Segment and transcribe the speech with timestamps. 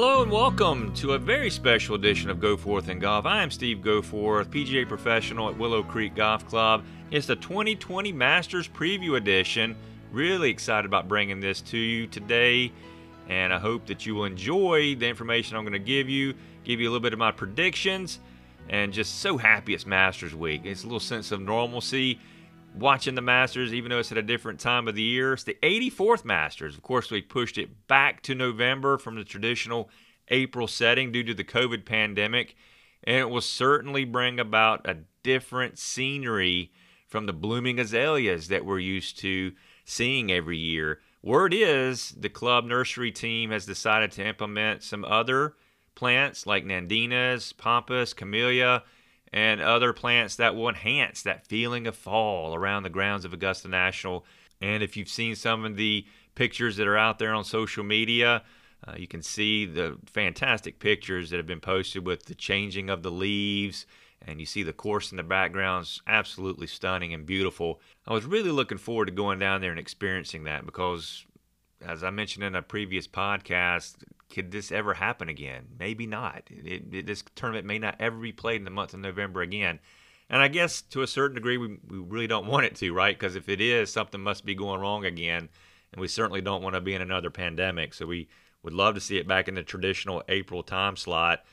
[0.00, 3.26] Hello and welcome to a very special edition of Go Forth and Golf.
[3.26, 6.84] I am Steve Goforth, PGA professional at Willow Creek Golf Club.
[7.10, 9.74] It's the 2020 Masters Preview Edition.
[10.12, 12.70] Really excited about bringing this to you today,
[13.28, 16.78] and I hope that you will enjoy the information I'm going to give you, give
[16.78, 18.20] you a little bit of my predictions,
[18.68, 20.60] and just so happy it's Masters Week.
[20.62, 22.20] It's a little sense of normalcy
[22.78, 25.32] watching the Masters, even though it's at a different time of the year.
[25.32, 26.76] It's the 84th Masters.
[26.76, 29.90] Of course, we pushed it back to November from the traditional
[30.28, 32.54] April setting due to the COVID pandemic,
[33.04, 36.72] and it will certainly bring about a different scenery
[37.06, 39.52] from the blooming azaleas that we're used to
[39.84, 41.00] seeing every year.
[41.22, 45.54] Word is the club nursery team has decided to implement some other
[45.94, 48.84] plants like Nandinas, Pampas, Camellia,
[49.32, 53.68] and other plants that will enhance that feeling of fall around the grounds of Augusta
[53.68, 54.24] National.
[54.60, 58.42] And if you've seen some of the pictures that are out there on social media,
[58.86, 63.02] uh, you can see the fantastic pictures that have been posted with the changing of
[63.02, 63.86] the leaves,
[64.26, 67.80] and you see the course in the background is absolutely stunning and beautiful.
[68.06, 71.26] I was really looking forward to going down there and experiencing that because,
[71.84, 73.96] as I mentioned in a previous podcast,
[74.30, 75.66] could this ever happen again?
[75.78, 76.42] Maybe not.
[76.50, 79.80] It, it, this tournament may not ever be played in the month of November again.
[80.30, 83.18] And I guess to a certain degree, we, we really don't want it to, right?
[83.18, 85.48] Because if it is, something must be going wrong again.
[85.92, 87.94] And we certainly don't want to be in another pandemic.
[87.94, 88.28] So we
[88.62, 91.44] would love to see it back in the traditional April time slot.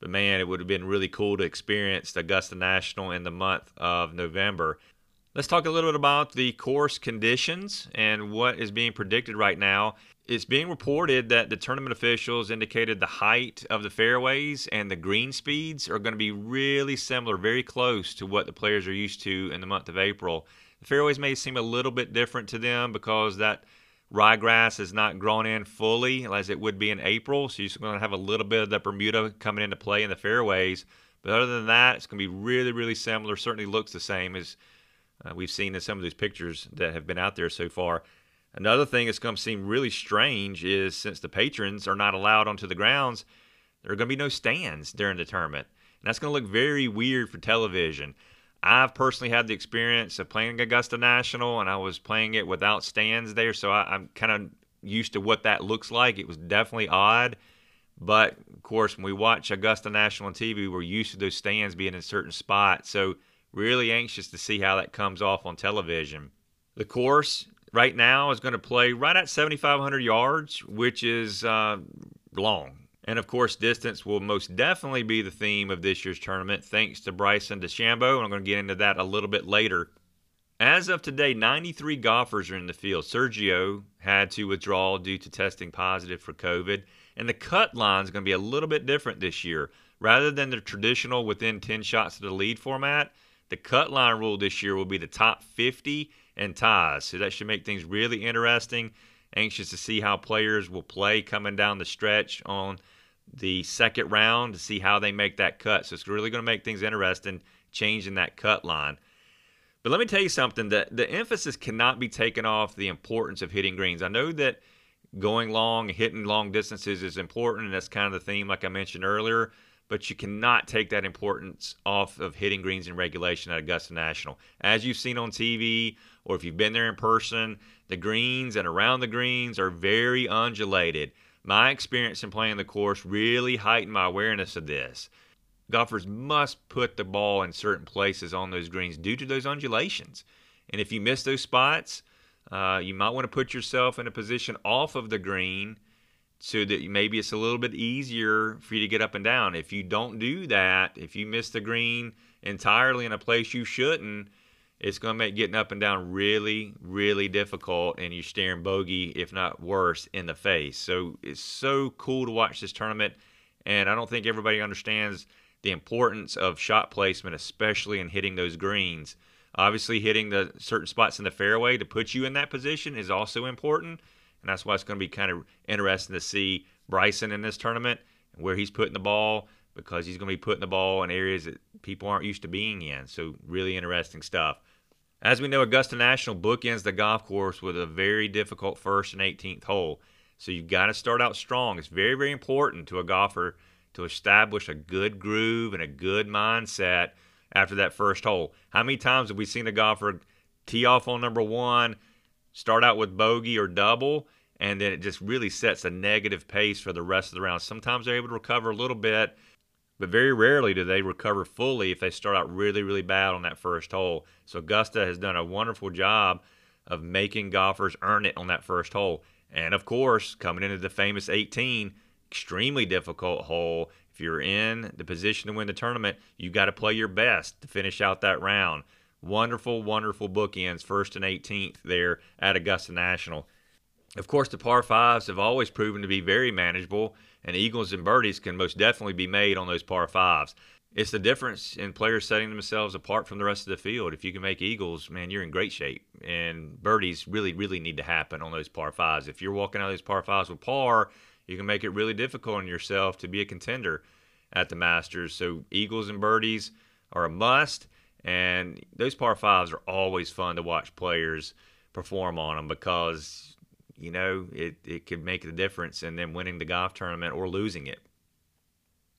[0.00, 3.30] But man, it would have been really cool to experience the Augusta National in the
[3.30, 4.78] month of November.
[5.34, 9.58] Let's talk a little bit about the course conditions and what is being predicted right
[9.58, 9.94] now
[10.28, 14.96] it's being reported that the tournament officials indicated the height of the fairways and the
[14.96, 18.92] green speeds are going to be really similar, very close to what the players are
[18.92, 20.46] used to in the month of April.
[20.80, 23.64] The fairways may seem a little bit different to them because that
[24.12, 27.94] ryegrass is not grown in fully as it would be in April, so you're going
[27.94, 30.84] to have a little bit of the Bermuda coming into play in the fairways.
[31.22, 33.36] But other than that, it's going to be really, really similar.
[33.36, 34.56] Certainly looks the same as
[35.24, 38.02] uh, we've seen in some of these pictures that have been out there so far.
[38.56, 42.48] Another thing that's going to seem really strange is since the patrons are not allowed
[42.48, 43.26] onto the grounds,
[43.82, 45.66] there are going to be no stands during the tournament.
[46.00, 48.14] And that's going to look very weird for television.
[48.62, 52.82] I've personally had the experience of playing Augusta National, and I was playing it without
[52.82, 54.50] stands there, so I, am kind of
[54.82, 56.18] used to what that looks like.
[56.18, 57.36] It was definitely odd.
[58.00, 61.74] But of course, when we watch Augusta National on TV, we're used to those stands
[61.74, 62.90] being in certain spots.
[62.90, 63.16] So,
[63.52, 66.30] really anxious to see how that comes off on television.
[66.74, 67.46] The course
[67.76, 71.76] right now is going to play right at 7,500 yards, which is uh,
[72.34, 72.78] long.
[73.04, 77.00] And of course, distance will most definitely be the theme of this year's tournament, thanks
[77.02, 78.16] to Bryson DeChambeau.
[78.16, 79.90] And I'm going to get into that a little bit later.
[80.58, 83.04] As of today, 93 golfers are in the field.
[83.04, 86.82] Sergio had to withdraw due to testing positive for COVID.
[87.18, 89.70] And the cut line is going to be a little bit different this year.
[90.00, 93.12] Rather than the traditional within 10 shots of the lead format,
[93.50, 97.04] the cut line rule this year will be the top 50 and ties.
[97.04, 98.92] So that should make things really interesting.
[99.36, 102.78] Anxious to see how players will play coming down the stretch on
[103.32, 105.86] the second round to see how they make that cut.
[105.86, 107.42] So it's really going to make things interesting
[107.72, 108.98] changing that cut line.
[109.82, 113.42] But let me tell you something that the emphasis cannot be taken off the importance
[113.42, 114.02] of hitting greens.
[114.02, 114.60] I know that
[115.18, 118.68] going long, hitting long distances is important, and that's kind of the theme, like I
[118.68, 119.52] mentioned earlier
[119.88, 124.38] but you cannot take that importance off of hitting greens in regulation at Augusta National.
[124.60, 125.96] As you've seen on TV,
[126.26, 127.56] or if you've been there in person,
[127.86, 131.12] the greens and around the greens are very undulated.
[131.44, 135.08] My experience in playing the course really heightened my awareness of this.
[135.70, 140.24] Golfers must put the ball in certain places on those greens due to those undulations.
[140.68, 142.02] And if you miss those spots,
[142.50, 145.78] uh, you might want to put yourself in a position off of the green
[146.40, 149.54] so that maybe it's a little bit easier for you to get up and down.
[149.54, 153.64] If you don't do that, if you miss the green entirely in a place you
[153.64, 154.28] shouldn't,
[154.78, 159.06] it's going to make getting up and down really, really difficult, and you're staring bogey,
[159.10, 160.78] if not worse, in the face.
[160.78, 163.14] So it's so cool to watch this tournament,
[163.64, 165.26] and I don't think everybody understands
[165.62, 169.16] the importance of shot placement, especially in hitting those greens.
[169.54, 173.10] Obviously, hitting the certain spots in the fairway to put you in that position is
[173.10, 174.00] also important
[174.46, 177.56] and that's why it's going to be kind of interesting to see Bryson in this
[177.56, 177.98] tournament
[178.32, 181.10] and where he's putting the ball because he's going to be putting the ball in
[181.10, 183.08] areas that people aren't used to being in.
[183.08, 184.60] So, really interesting stuff.
[185.22, 189.22] As we know, Augusta National bookends the golf course with a very difficult first and
[189.22, 190.00] 18th hole.
[190.38, 191.78] So, you've got to start out strong.
[191.78, 193.56] It's very, very important to a golfer
[193.94, 197.12] to establish a good groove and a good mindset
[197.54, 198.52] after that first hole.
[198.68, 200.20] How many times have we seen a golfer
[200.66, 201.96] tee off on number one,
[202.52, 204.28] start out with bogey or double,
[204.60, 207.62] and then it just really sets a negative pace for the rest of the round.
[207.62, 209.36] Sometimes they're able to recover a little bit,
[209.98, 213.42] but very rarely do they recover fully if they start out really, really bad on
[213.42, 214.26] that first hole.
[214.44, 216.42] So Augusta has done a wonderful job
[216.86, 219.24] of making golfers earn it on that first hole.
[219.50, 221.94] And of course, coming into the famous 18,
[222.30, 223.90] extremely difficult hole.
[224.12, 227.60] If you're in the position to win the tournament, you got to play your best
[227.62, 228.84] to finish out that round.
[229.22, 233.46] Wonderful, wonderful bookends, first and 18th there at Augusta National.
[234.16, 237.14] Of course, the par fives have always proven to be very manageable,
[237.44, 240.54] and eagles and birdies can most definitely be made on those par fives.
[240.94, 244.14] It's the difference in players setting themselves apart from the rest of the field.
[244.14, 246.06] If you can make eagles, man, you're in great shape.
[246.24, 249.28] And birdies really, really need to happen on those par fives.
[249.28, 251.10] If you're walking out of those par fives with par,
[251.46, 254.02] you can make it really difficult on yourself to be a contender
[254.54, 255.34] at the Masters.
[255.34, 256.70] So eagles and birdies
[257.12, 257.88] are a must.
[258.24, 261.52] And those par fives are always fun to watch players
[261.92, 263.55] perform on them because
[263.98, 267.48] you know, it, it could make the difference in them winning the golf tournament or
[267.48, 268.00] losing it.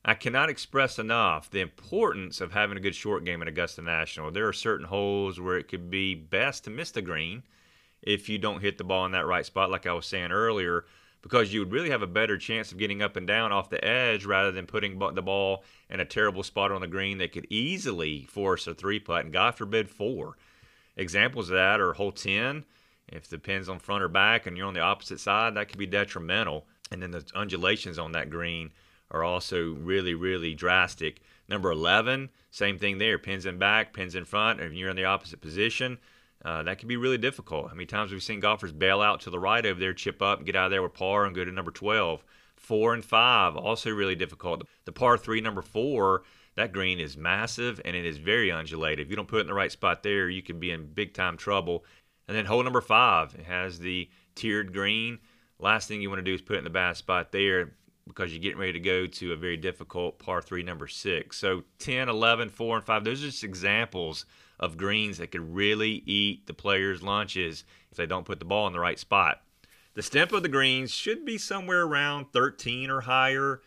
[0.06, 4.32] I cannot express enough the importance of having a good short game at Augusta National.
[4.32, 7.44] There are certain holes where it could be best to miss the green
[8.02, 10.86] if you don't hit the ball in that right spot, like I was saying earlier,
[11.22, 13.84] because you would really have a better chance of getting up and down off the
[13.84, 17.48] edge rather than putting the ball in a terrible spot on the green that could
[17.50, 20.38] easily force a three putt, and God forbid, four.
[20.96, 22.64] Examples of that are hole 10
[23.08, 25.78] if the pin's on front or back and you're on the opposite side, that could
[25.78, 26.66] be detrimental.
[26.92, 28.72] And then the undulations on that green
[29.12, 31.22] are also really, really drastic.
[31.50, 33.18] Number 11, same thing there.
[33.18, 35.98] Pins in back, pins in front, and you're in the opposite position.
[36.44, 37.70] Uh, that can be really difficult.
[37.70, 40.46] How many times we've seen golfers bail out to the right over there, chip up,
[40.46, 42.24] get out of there with par, and go to number 12.
[42.56, 44.64] Four and five, also really difficult.
[44.86, 46.24] The par three, number four,
[46.56, 49.06] that green is massive and it is very undulated.
[49.06, 51.14] If you don't put it in the right spot there, you can be in big
[51.14, 51.86] time trouble.
[52.28, 55.20] And then hole number five, it has the tiered green.
[55.60, 57.74] Last thing you want to do is put it in the bad spot there
[58.08, 61.38] because you're getting ready to go to a very difficult par three, number six.
[61.38, 64.26] So 10, 11, 4, and 5, those are just examples
[64.60, 68.68] of greens that could really eat the players' lunches if they don't put the ball
[68.68, 69.42] in the right spot.
[69.94, 73.62] The stimp of the greens should be somewhere around 13 or higher.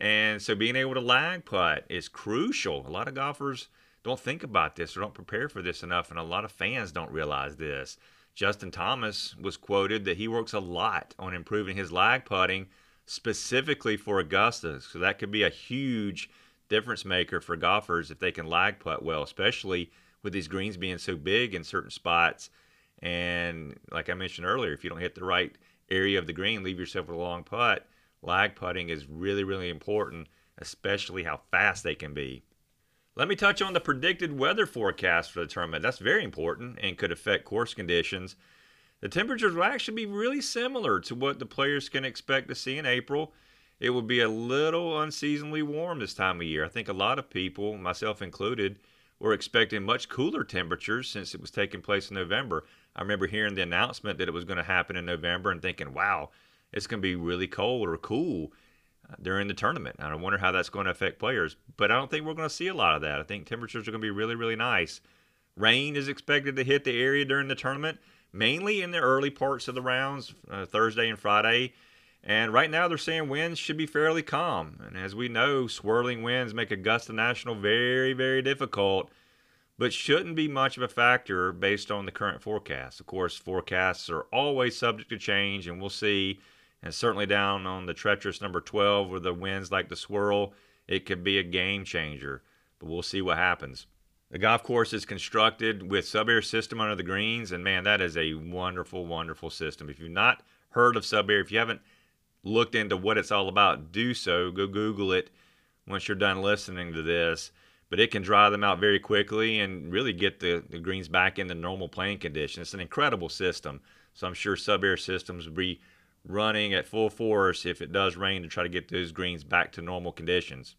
[0.00, 2.86] And so being able to lag putt is crucial.
[2.86, 3.68] A lot of golfers
[4.08, 6.92] don't think about this or don't prepare for this enough, and a lot of fans
[6.92, 7.98] don't realize this.
[8.34, 12.68] Justin Thomas was quoted that he works a lot on improving his lag putting
[13.06, 14.80] specifically for Augusta.
[14.80, 16.30] So that could be a huge
[16.68, 19.90] difference maker for golfers if they can lag putt well, especially
[20.22, 22.50] with these greens being so big in certain spots.
[23.00, 25.54] And like I mentioned earlier, if you don't hit the right
[25.90, 27.86] area of the green, leave yourself with a long putt,
[28.22, 30.28] lag putting is really, really important,
[30.58, 32.42] especially how fast they can be.
[33.18, 35.82] Let me touch on the predicted weather forecast for the tournament.
[35.82, 38.36] That's very important and could affect course conditions.
[39.00, 42.78] The temperatures will actually be really similar to what the players can expect to see
[42.78, 43.32] in April.
[43.80, 46.64] It will be a little unseasonably warm this time of year.
[46.64, 48.78] I think a lot of people, myself included,
[49.18, 52.66] were expecting much cooler temperatures since it was taking place in November.
[52.94, 55.92] I remember hearing the announcement that it was going to happen in November and thinking,
[55.92, 56.30] wow,
[56.72, 58.52] it's going to be really cold or cool
[59.22, 59.96] during the tournament.
[59.98, 62.54] I wonder how that's going to affect players, but I don't think we're going to
[62.54, 63.20] see a lot of that.
[63.20, 65.00] I think temperatures are going to be really, really nice.
[65.56, 67.98] Rain is expected to hit the area during the tournament,
[68.32, 71.72] mainly in the early parts of the rounds, uh, Thursday and Friday.
[72.22, 74.80] And right now they're saying winds should be fairly calm.
[74.86, 79.10] And as we know, swirling winds make Augusta National very, very difficult,
[79.78, 83.00] but shouldn't be much of a factor based on the current forecast.
[83.00, 86.40] Of course, forecasts are always subject to change, and we'll see
[86.82, 90.52] and certainly down on the treacherous number 12 where the winds like to swirl,
[90.86, 92.42] it could be a game changer.
[92.78, 93.86] But we'll see what happens.
[94.30, 98.16] The golf course is constructed with sub-air system under the greens, and man, that is
[98.16, 99.88] a wonderful, wonderful system.
[99.88, 101.80] If you've not heard of sub-air, if you haven't
[102.44, 104.50] looked into what it's all about, do so.
[104.50, 105.30] Go Google it
[105.86, 107.50] once you're done listening to this.
[107.90, 111.38] But it can dry them out very quickly and really get the, the greens back
[111.38, 112.60] into normal playing condition.
[112.60, 113.80] It's an incredible system.
[114.12, 115.80] So I'm sure sub-air systems will be
[116.28, 119.72] running at full force if it does rain to try to get those greens back
[119.72, 120.76] to normal conditions.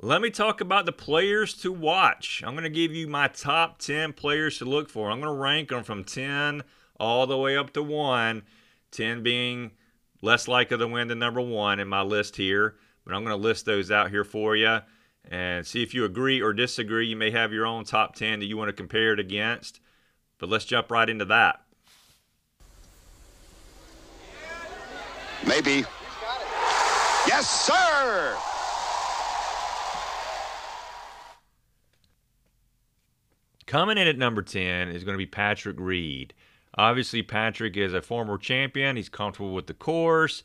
[0.00, 2.42] Let me talk about the players to watch.
[2.44, 5.10] I'm going to give you my top 10 players to look for.
[5.10, 6.62] I'm going to rank them from 10
[7.00, 8.42] all the way up to 1,
[8.90, 9.70] 10 being
[10.20, 12.76] less likely to win than number 1 in my list here.
[13.04, 14.80] But I'm going to list those out here for you
[15.30, 17.06] and see if you agree or disagree.
[17.06, 19.80] You may have your own top 10 that you want to compare it against.
[20.38, 21.63] But let's jump right into that.
[25.46, 25.84] Maybe.
[27.26, 28.36] Yes, sir!
[33.66, 36.34] Coming in at number 10 is going to be Patrick Reed.
[36.76, 38.96] Obviously, Patrick is a former champion.
[38.96, 40.42] He's comfortable with the course,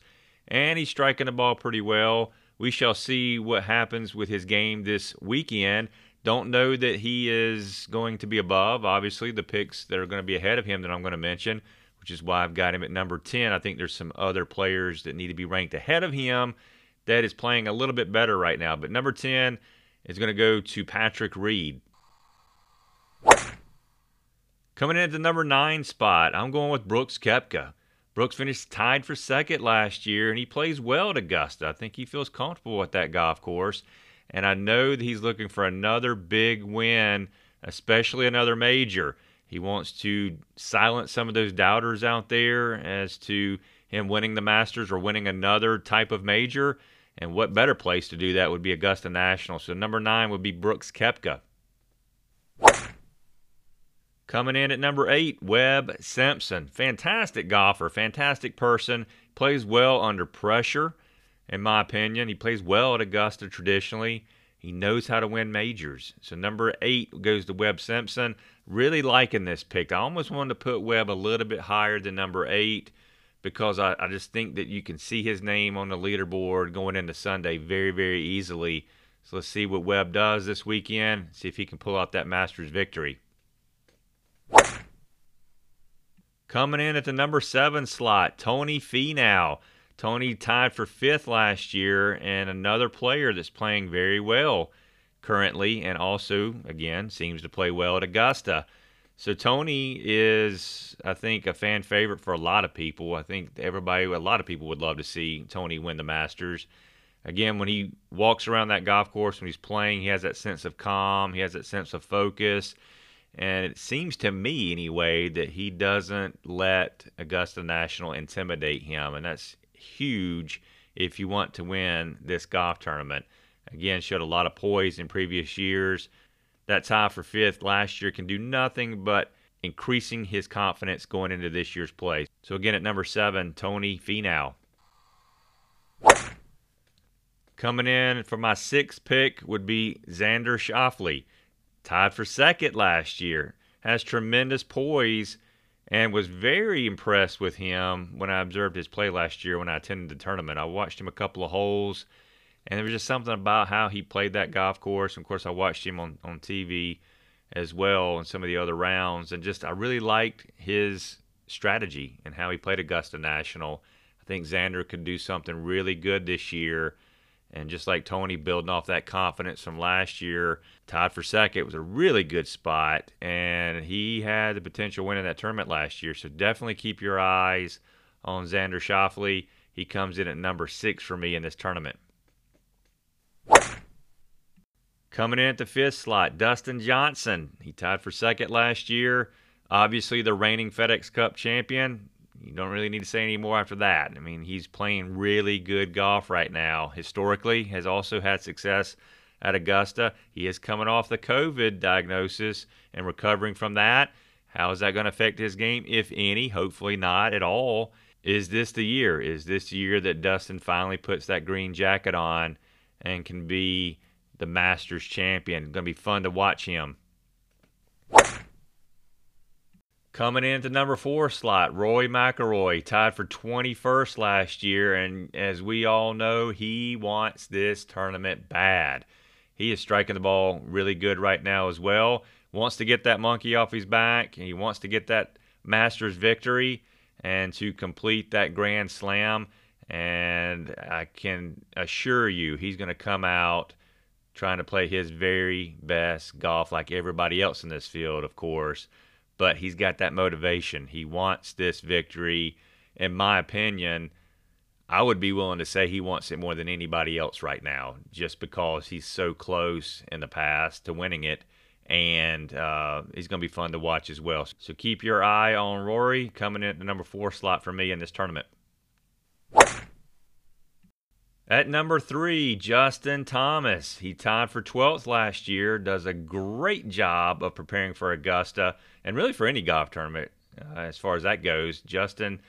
[0.48, 2.32] and he's striking the ball pretty well.
[2.58, 5.88] We shall see what happens with his game this weekend.
[6.24, 10.20] Don't know that he is going to be above, obviously, the picks that are going
[10.20, 11.62] to be ahead of him that I'm going to mention,
[12.00, 13.52] which is why I've got him at number 10.
[13.52, 16.54] I think there's some other players that need to be ranked ahead of him
[17.06, 18.76] that is playing a little bit better right now.
[18.76, 19.58] But number 10
[20.04, 21.80] is going to go to Patrick Reed.
[24.74, 27.74] Coming in at the number 9 spot, I'm going with Brooks Koepka.
[28.14, 31.68] Brooks finished tied for second last year, and he plays well at Augusta.
[31.68, 33.82] I think he feels comfortable at that golf course.
[34.30, 37.28] And I know that he's looking for another big win,
[37.62, 39.16] especially another major.
[39.50, 44.40] He wants to silence some of those doubters out there as to him winning the
[44.40, 46.78] Masters or winning another type of major.
[47.18, 49.58] And what better place to do that would be Augusta National.
[49.58, 51.40] So number nine would be Brooks Koepka.
[54.28, 56.68] Coming in at number eight, Webb Simpson.
[56.68, 60.94] Fantastic golfer, fantastic person, plays well under pressure
[61.50, 62.28] in my opinion.
[62.28, 64.24] He plays well at Augusta traditionally.
[64.60, 66.12] He knows how to win majors.
[66.20, 68.34] So number eight goes to Webb Simpson.
[68.66, 69.90] Really liking this pick.
[69.90, 72.90] I almost wanted to put Webb a little bit higher than number eight
[73.40, 76.94] because I, I just think that you can see his name on the leaderboard going
[76.94, 78.86] into Sunday very, very easily.
[79.24, 81.28] So let's see what Webb does this weekend.
[81.32, 83.18] See if he can pull out that Masters victory.
[86.48, 89.58] Coming in at the number seven slot, Tony Finau.
[90.00, 94.70] Tony tied for fifth last year, and another player that's playing very well
[95.20, 98.64] currently, and also, again, seems to play well at Augusta.
[99.18, 103.14] So Tony is, I think, a fan favorite for a lot of people.
[103.14, 106.66] I think everybody, a lot of people would love to see Tony win the Masters.
[107.26, 110.64] Again, when he walks around that golf course, when he's playing, he has that sense
[110.64, 112.74] of calm, he has that sense of focus.
[113.34, 119.14] And it seems to me, anyway, that he doesn't let Augusta National intimidate him.
[119.14, 120.62] And that's huge
[120.94, 123.24] if you want to win this golf tournament.
[123.72, 126.08] Again, showed a lot of poise in previous years.
[126.66, 129.32] That tie for fifth last year can do nothing but
[129.62, 132.26] increasing his confidence going into this year's play.
[132.42, 134.54] So again, at number seven, Tony Finau.
[137.56, 141.24] Coming in for my sixth pick would be Xander Schauffele.
[141.84, 143.54] Tied for second last year.
[143.80, 145.38] Has tremendous poise
[145.90, 149.76] and was very impressed with him when I observed his play last year when I
[149.76, 150.58] attended the tournament.
[150.58, 152.06] I watched him a couple of holes,
[152.66, 155.16] and there was just something about how he played that golf course.
[155.16, 156.98] And of course, I watched him on, on TV
[157.52, 161.16] as well and some of the other rounds, and just I really liked his
[161.48, 163.82] strategy and how he played Augusta National.
[164.20, 166.94] I think Xander could do something really good this year
[167.52, 171.74] and just like Tony building off that confidence from last year, tied for second was
[171.74, 173.10] a really good spot.
[173.20, 176.14] And he had the potential winning that tournament last year.
[176.14, 177.80] So definitely keep your eyes
[178.24, 179.48] on Xander Schauffele.
[179.72, 181.96] He comes in at number six for me in this tournament.
[185.10, 187.56] Coming in at the fifth slot, Dustin Johnson.
[187.60, 189.32] He tied for second last year.
[189.68, 192.10] Obviously, the reigning FedEx Cup champion
[192.42, 194.12] you don't really need to say any more after that.
[194.16, 196.88] I mean, he's playing really good golf right now.
[196.88, 198.96] Historically, has also had success
[199.42, 200.14] at Augusta.
[200.32, 204.12] He is coming off the COVID diagnosis and recovering from that.
[204.48, 206.48] How is that going to affect his game, if any?
[206.48, 207.92] Hopefully not at all.
[208.22, 209.20] Is this the year?
[209.20, 212.58] Is this the year that Dustin finally puts that green jacket on
[213.00, 213.98] and can be
[214.38, 215.64] the Masters champion?
[215.64, 216.96] It's going to be fun to watch him.
[220.20, 225.62] Coming in into number four slot, Rory McIlroy, tied for 21st last year, and as
[225.62, 229.06] we all know, he wants this tournament bad.
[229.54, 232.24] He is striking the ball really good right now as well.
[232.52, 236.16] Wants to get that monkey off his back, and he wants to get that Masters
[236.16, 236.84] victory
[237.20, 239.46] and to complete that Grand Slam.
[239.88, 243.72] And I can assure you, he's going to come out
[244.34, 248.86] trying to play his very best golf, like everybody else in this field, of course
[249.40, 250.86] but he's got that motivation.
[250.86, 252.58] He wants this victory.
[252.94, 254.10] In my opinion,
[254.86, 257.94] I would be willing to say he wants it more than anybody else right now,
[258.12, 261.46] just because he's so close in the past to winning it.
[261.86, 264.46] And uh, he's going to be fun to watch as well.
[264.58, 267.90] So keep your eye on Rory coming in at the number four slot for me
[267.92, 268.46] in this tournament.
[271.48, 273.98] At number three, Justin Thomas.
[274.00, 279.16] He tied for 12th last year, does a great job of preparing for Augusta and
[279.16, 280.30] really for any golf tournament
[280.60, 281.80] uh, as far as that goes.
[281.80, 282.40] Justin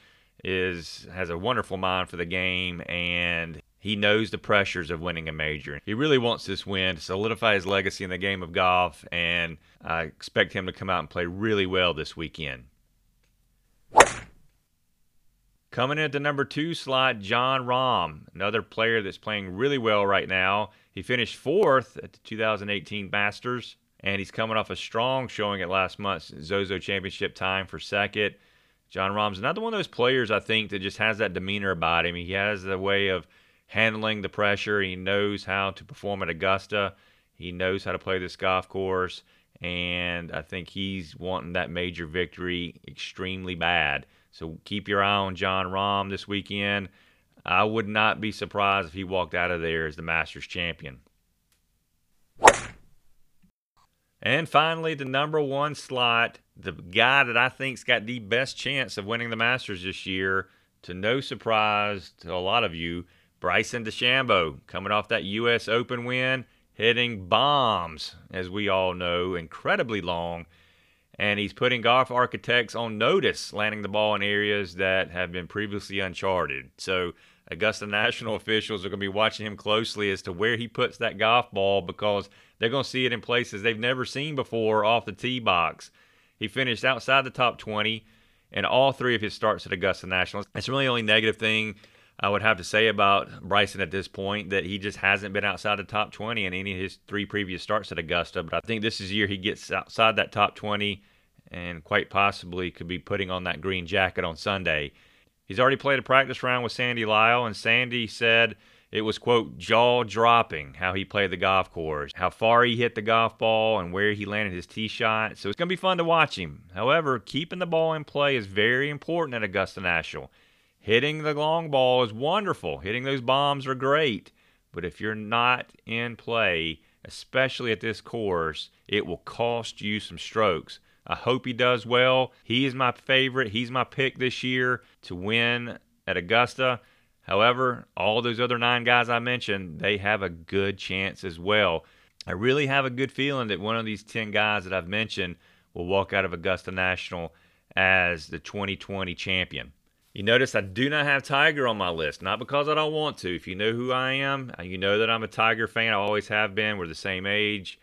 [0.43, 5.27] is has a wonderful mind for the game and he knows the pressures of winning
[5.27, 5.81] a major.
[5.85, 9.57] He really wants this win to solidify his legacy in the game of golf, and
[9.83, 12.65] I expect him to come out and play really well this weekend.
[15.71, 20.05] Coming in at the number two slot, Jon Rahm, another player that's playing really well
[20.05, 20.69] right now.
[20.91, 25.69] He finished fourth at the 2018 Masters, and he's coming off a strong showing at
[25.69, 28.35] last month's Zozo Championship time for second.
[28.89, 32.05] Jon Rahm's another one of those players I think that just has that demeanor about
[32.05, 32.15] him.
[32.15, 33.27] He has the way of
[33.67, 34.81] handling the pressure.
[34.81, 36.95] He knows how to perform at Augusta.
[37.35, 39.23] He knows how to play this golf course,
[39.61, 44.05] and I think he's wanting that major victory extremely bad.
[44.31, 46.89] So keep your eye on Jon Rahm this weekend.
[47.45, 50.99] I would not be surprised if he walked out of there as the Masters champion.
[54.21, 58.97] And finally, the number one slot, the guy that I think's got the best chance
[58.97, 60.47] of winning the Masters this year,
[60.83, 63.05] to no surprise to a lot of you,
[63.39, 65.67] Bryson DeChambeau, coming off that U.S.
[65.67, 70.45] Open win, hitting bombs, as we all know, incredibly long
[71.21, 75.45] and he's putting golf architects on notice, landing the ball in areas that have been
[75.45, 76.71] previously uncharted.
[76.79, 77.11] So
[77.51, 80.97] Augusta National officials are going to be watching him closely as to where he puts
[80.97, 84.83] that golf ball because they're going to see it in places they've never seen before
[84.83, 85.91] off the tee box.
[86.37, 88.03] He finished outside the top 20
[88.51, 90.43] in all three of his starts at Augusta National.
[90.55, 91.75] It's really the only negative thing
[92.19, 95.45] I would have to say about Bryson at this point that he just hasn't been
[95.45, 98.41] outside the top 20 in any of his three previous starts at Augusta.
[98.41, 101.03] But I think this is the year he gets outside that top 20
[101.51, 104.91] and quite possibly could be putting on that green jacket on Sunday.
[105.45, 108.55] He's already played a practice round with Sandy Lyle, and Sandy said
[108.91, 112.95] it was, quote, jaw dropping how he played the golf course, how far he hit
[112.95, 115.37] the golf ball, and where he landed his tee shot.
[115.37, 116.63] So it's going to be fun to watch him.
[116.73, 120.31] However, keeping the ball in play is very important at Augusta National.
[120.79, 124.31] Hitting the long ball is wonderful, hitting those bombs are great.
[124.71, 130.17] But if you're not in play, especially at this course, it will cost you some
[130.17, 130.79] strokes.
[131.05, 132.31] I hope he does well.
[132.43, 133.51] He is my favorite.
[133.51, 136.79] He's my pick this year to win at Augusta.
[137.21, 141.85] However, all those other nine guys I mentioned, they have a good chance as well.
[142.27, 145.37] I really have a good feeling that one of these 10 guys that I've mentioned
[145.73, 147.33] will walk out of Augusta National
[147.75, 149.71] as the 2020 champion.
[150.13, 153.17] You notice I do not have Tiger on my list, not because I don't want
[153.19, 153.33] to.
[153.33, 155.93] If you know who I am, you know that I'm a Tiger fan.
[155.93, 156.77] I always have been.
[156.77, 157.79] We're the same age.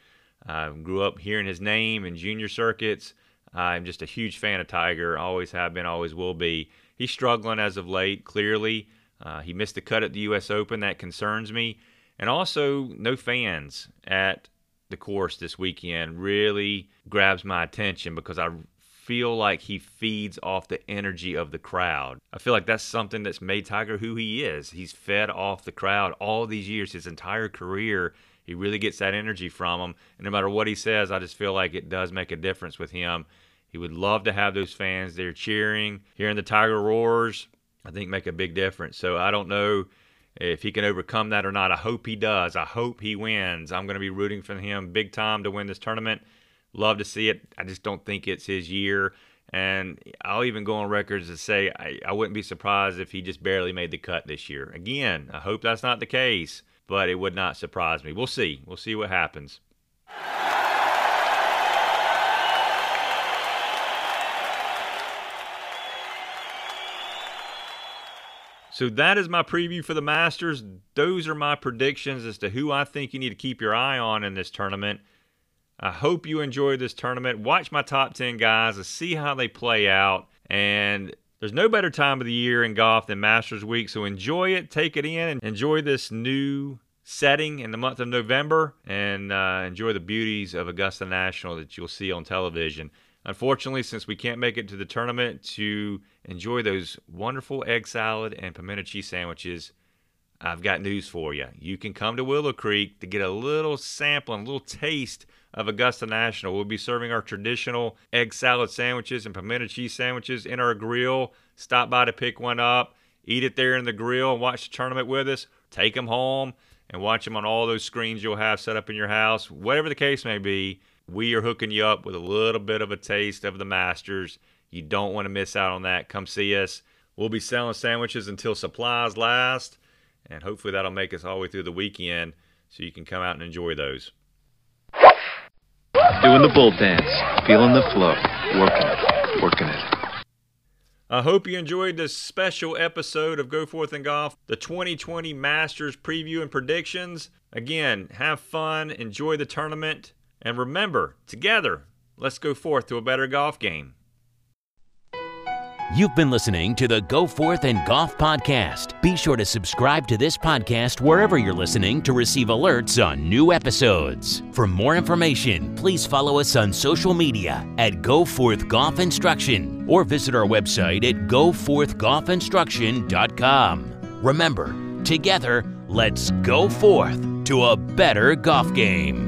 [0.48, 3.14] I grew up hearing his name in junior circuits.
[3.52, 5.18] I'm just a huge fan of Tiger.
[5.18, 6.70] Always have been, always will be.
[6.96, 8.88] He's struggling as of late, clearly.
[9.20, 10.50] Uh, he missed the cut at the U.S.
[10.50, 10.80] Open.
[10.80, 11.78] That concerns me.
[12.18, 14.48] And also, no fans at
[14.90, 18.48] the course this weekend really grabs my attention because I
[18.80, 22.18] feel like he feeds off the energy of the crowd.
[22.32, 24.70] I feel like that's something that's made Tiger who he is.
[24.70, 28.14] He's fed off the crowd all these years, his entire career.
[28.48, 29.94] He really gets that energy from him.
[30.16, 32.78] And no matter what he says, I just feel like it does make a difference
[32.78, 33.26] with him.
[33.68, 37.46] He would love to have those fans there cheering, hearing the Tiger roars.
[37.84, 38.96] I think make a big difference.
[38.96, 39.84] So I don't know
[40.40, 41.72] if he can overcome that or not.
[41.72, 42.56] I hope he does.
[42.56, 43.70] I hope he wins.
[43.70, 46.22] I'm going to be rooting for him big time to win this tournament.
[46.72, 47.52] Love to see it.
[47.58, 49.12] I just don't think it's his year.
[49.52, 53.20] And I'll even go on records to say I, I wouldn't be surprised if he
[53.20, 54.72] just barely made the cut this year.
[54.74, 58.12] Again, I hope that's not the case but it would not surprise me.
[58.12, 58.62] We'll see.
[58.66, 59.60] We'll see what happens.
[68.72, 70.62] So that is my preview for the Masters.
[70.94, 73.98] Those are my predictions as to who I think you need to keep your eye
[73.98, 75.00] on in this tournament.
[75.80, 77.40] I hope you enjoyed this tournament.
[77.40, 80.28] Watch my top 10 guys and see how they play out.
[80.46, 84.54] And there's no better time of the year in golf than Masters Week, so enjoy
[84.54, 89.32] it, take it in, and enjoy this new setting in the month of November and
[89.32, 92.90] uh, enjoy the beauties of Augusta National that you'll see on television.
[93.24, 98.34] Unfortunately, since we can't make it to the tournament to enjoy those wonderful egg salad
[98.38, 99.72] and pimento cheese sandwiches,
[100.40, 101.46] I've got news for you.
[101.58, 105.26] You can come to Willow Creek to get a little sample and a little taste
[105.58, 106.54] of Augusta National.
[106.54, 111.32] We'll be serving our traditional egg salad sandwiches and pimento cheese sandwiches in our grill.
[111.56, 112.94] Stop by to pick one up,
[113.24, 115.48] eat it there in the grill, and watch the tournament with us.
[115.72, 116.54] Take them home
[116.88, 119.50] and watch them on all those screens you'll have set up in your house.
[119.50, 122.92] Whatever the case may be, we are hooking you up with a little bit of
[122.92, 124.38] a taste of the Masters.
[124.70, 126.08] You don't want to miss out on that.
[126.08, 126.82] Come see us.
[127.16, 129.76] We'll be selling sandwiches until supplies last,
[130.24, 132.34] and hopefully that'll make us all the way through the weekend
[132.68, 134.12] so you can come out and enjoy those.
[136.20, 137.08] Doing the bull dance,
[137.46, 138.12] feeling the flow,
[138.58, 140.24] working it, working it.
[141.08, 145.96] I hope you enjoyed this special episode of Go Forth and Golf, the 2020 Masters
[145.96, 147.30] preview and predictions.
[147.52, 151.84] Again, have fun, enjoy the tournament, and remember, together,
[152.16, 153.94] let's go forth to a better golf game.
[155.96, 159.00] You've been listening to the Go Forth and Golf Podcast.
[159.00, 163.52] Be sure to subscribe to this podcast wherever you're listening to receive alerts on new
[163.52, 164.42] episodes.
[164.52, 170.04] For more information, please follow us on social media at Go Forth Golf Instruction or
[170.04, 174.20] visit our website at goforthgolfinstruction.com.
[174.22, 179.27] Remember, together, let's go forth to a better golf game.